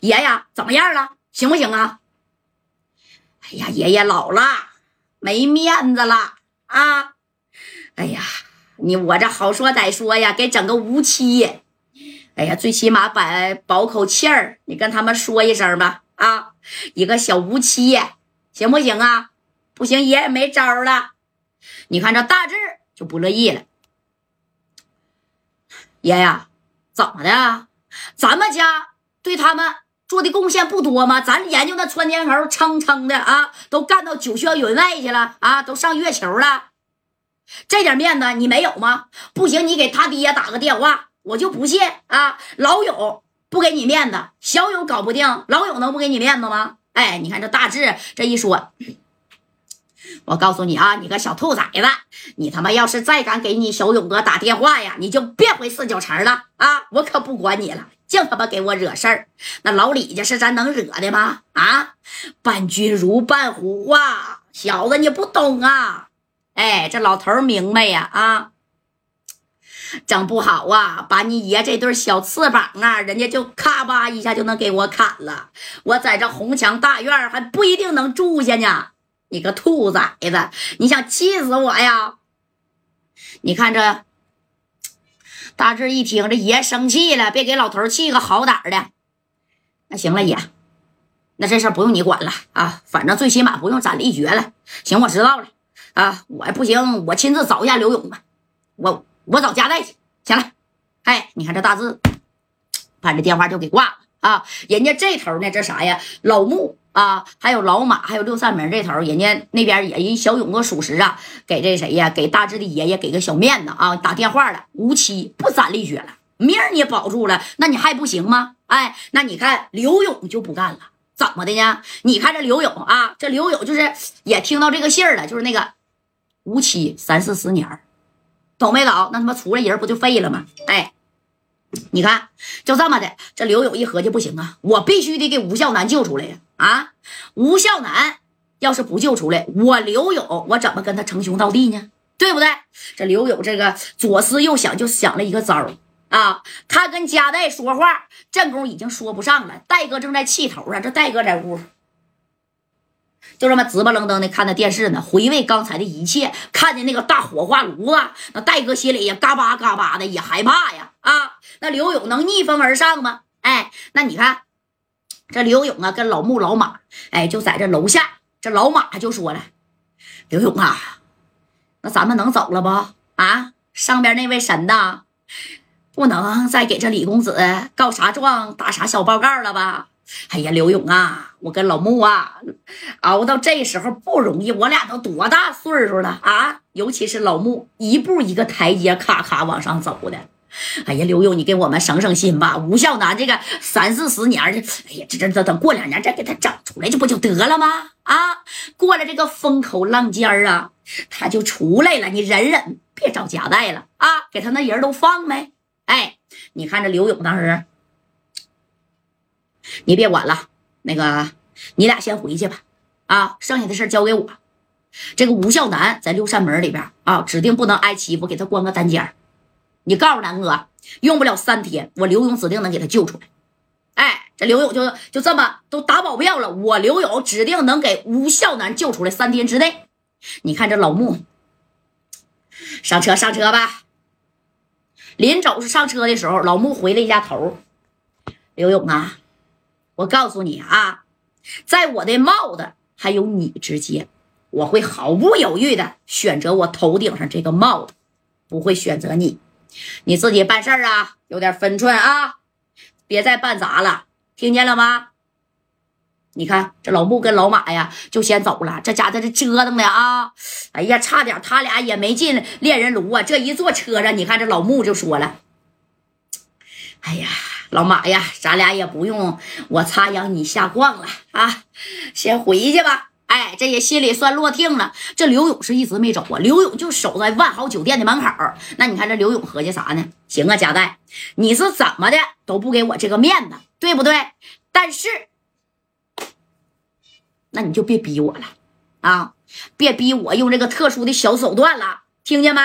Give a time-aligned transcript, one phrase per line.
[0.00, 1.12] 爷爷怎么样了？
[1.32, 2.00] 行不行啊？
[3.42, 4.42] 哎呀，爷爷老了，
[5.20, 6.34] 没面子了
[6.66, 7.14] 啊！
[7.94, 8.20] 哎呀，
[8.78, 11.60] 你我这好说歹说呀，给整个无期。
[12.34, 16.54] 哎呀，最起码把保口气儿，你跟他们说一声吧啊！
[16.94, 17.96] 一个小无期，
[18.52, 19.30] 行不行啊？
[19.74, 21.12] 不行，爷爷没招了。
[21.88, 22.54] 你看这大志
[22.94, 23.62] 就不乐意了，
[26.00, 26.40] 爷爷
[26.92, 27.68] 怎么的？
[28.16, 28.88] 咱们家
[29.22, 29.76] 对他们。
[30.08, 31.20] 做的贡献不多吗？
[31.20, 36.64] 咱研究那窜天猴，蹭蹭的啊，都干到九霄云外去了啊，都上月球了。
[37.68, 39.06] 这点面子你没有吗？
[39.34, 42.38] 不行，你给他爹打个电话，我就不信啊。
[42.56, 46.76] 老勇不给你面子，小勇搞不定，老勇能不给你面子吗？
[46.92, 48.72] 哎，你看这大志这一说，
[50.26, 51.82] 我告诉你啊，你个小兔崽子，
[52.36, 57.88] 你他妈要是再敢给你小勇哥打电话呀，你就别回四九城了啊，我可不管你了。
[58.06, 59.26] 净他妈给我惹事儿！
[59.62, 61.40] 那老李家是咱能惹的吗？
[61.54, 61.94] 啊，
[62.40, 64.42] 伴君如伴虎啊！
[64.52, 66.06] 小子你不懂啊！
[66.54, 68.08] 哎，这老头明白呀！
[68.12, 68.50] 啊，
[70.06, 75.50] 整不好啊，把你爷这对小翅膀啊，人家就咔吧一下就能给我砍了。
[75.82, 78.90] 我在这红墙大院还不一定能住下呢。
[79.28, 82.14] 你个兔崽子，你想气死我呀？
[83.42, 84.04] 你看这。
[85.56, 88.88] 大志一听，这爷生气了，别给老头气个好歹的。
[89.88, 90.36] 那行了，爷，
[91.36, 94.52] 那这事不用你管了啊，反正最起码不用斩立决了。
[94.84, 95.48] 行，我知道了
[95.94, 98.22] 啊，我不行，我亲自找一下刘勇吧。
[98.76, 99.94] 我我找加代去。
[100.24, 100.52] 行了，
[101.04, 102.00] 哎，你看这大志，
[103.00, 104.44] 把这电话就给挂了啊。
[104.68, 106.76] 人家这头呢，这啥呀，老穆。
[106.96, 112.08] 啊，还有老马，还有六扇门这头，人家那边也人小勇哥属实啊，给这谁呀？
[112.08, 118.56] 给大志的爷爷给个小面子啊，打电话了，无期不斩立决了，命你也保住了，那你还不行吗？
[118.68, 120.78] 哎，那你看刘勇就不干了，
[121.14, 121.82] 怎么的呢？
[122.00, 123.92] 你看这刘勇啊，这刘勇就是
[124.24, 125.72] 也听到这个信儿了，就是那个
[126.44, 127.68] 无期三四十年，
[128.56, 129.10] 懂没懂？
[129.12, 130.46] 那他妈出来人不就废了吗？
[130.66, 130.94] 哎。
[131.90, 132.28] 你看，
[132.64, 136.36] 就这么的，这刘勇一合计不行啊，我必须得给吴孝南救出来呀！
[136.56, 136.92] 啊，
[137.34, 138.18] 吴孝南
[138.60, 141.90] 要是不救出来，我刘勇我怎么跟他称兄道弟呢？
[142.18, 142.48] 对不对？
[142.96, 145.70] 这刘勇这个左思右想，就想了一个招儿
[146.08, 151.60] 啊，他跟加代说话，正宫已经说不上了，戴哥正在气头上，这戴哥在屋。
[153.38, 158.00] 就这么直巴愣登的看着电视呢，回味刚才的一切，看见那个大火化炉子，
[158.32, 160.92] 那戴哥心里也嘎巴嘎巴的，也害怕呀！
[161.00, 163.20] 啊，那刘勇能逆风而上吗？
[163.40, 164.38] 哎，那你看，
[165.28, 166.80] 这刘勇啊，跟老穆、老马，
[167.10, 169.40] 哎，就在这楼下，这老马就说了
[170.28, 170.76] ：“刘勇啊，
[171.82, 172.68] 那咱们能走了不？
[173.22, 175.02] 啊，上边那位神呐，
[175.94, 177.36] 不能再给这李公子
[177.74, 179.88] 告啥状、打啥小报告了吧？”
[180.30, 182.40] 哎呀，刘勇啊，我跟老穆啊，
[183.00, 184.52] 熬到这时候不容易。
[184.52, 186.60] 我俩都多大岁数了啊？
[186.72, 190.28] 尤其是老穆，一步一个台阶，咔咔往上走的。
[190.86, 192.56] 哎呀，刘勇，你给我们省省心吧。
[192.56, 194.58] 吴孝南这个三四十年的，
[194.88, 197.90] 哎呀，这这这等过两年再给他整出来，这不就得了吗？
[198.02, 198.16] 啊，
[198.76, 200.70] 过了这个风口浪尖啊，
[201.10, 202.08] 他就出来了。
[202.08, 205.50] 你忍忍，别找夹带了啊，给他那人都放呗。
[205.86, 206.16] 哎，
[206.54, 207.64] 你看这刘勇当时。
[209.86, 210.48] 你别管了，
[210.82, 211.30] 那个
[211.74, 212.60] 你俩先回去吧，
[213.06, 214.30] 啊，剩下的事交给我。
[215.16, 219.12] 这个吴孝南在六扇门里边啊，指定不能挨欺负，给他关个单间
[219.88, 220.66] 你告诉南哥，
[221.00, 223.28] 用不了三天，我刘勇指定能给他救出来。
[223.94, 229.86] 哎，这刘勇就就这么都打保票了，我刘勇指定能给吴孝南救出来，三天之内。
[230.42, 231.18] 你看这老穆，
[232.82, 233.82] 上车上车吧。
[235.16, 237.56] 临走是上车的时候，老穆回了一下头，
[238.56, 239.18] 刘勇啊。
[239.94, 241.04] 我告诉你啊，
[241.64, 244.08] 在我的帽子还有你之间，
[244.50, 247.94] 我会毫不犹豫的选择我头顶上这个帽子，
[248.48, 249.38] 不会选择你。
[250.04, 252.36] 你自己办事儿啊，有点分寸啊，
[253.06, 254.04] 别再办砸了，
[254.36, 255.08] 听见了吗？
[256.34, 258.80] 你看这老穆跟老马呀，就先走了。
[258.82, 260.32] 这家在这折腾的啊，
[260.72, 263.22] 哎呀，差点他俩也没进炼人炉啊。
[263.22, 265.36] 这一坐车上，你看这老穆就说了
[267.02, 267.28] ：“哎呀。”
[267.70, 271.64] 老马呀，咱俩也不用我插秧你下逛了啊，
[272.14, 273.10] 先回去吧。
[273.36, 274.94] 哎，这也心里算落定了。
[275.14, 278.26] 这刘勇是一直没走啊，刘勇就守在万豪酒店的门口。
[278.78, 280.08] 那你看这刘勇合计啥呢？
[280.26, 280.98] 行啊，贾代，
[281.34, 282.16] 你是怎么的
[282.46, 284.28] 都不给我这个面子，对不对？
[284.72, 285.08] 但是，
[287.50, 288.46] 那你就别逼我了
[289.02, 289.34] 啊，
[289.76, 292.62] 别逼我用这个特殊的小手段了，听见没？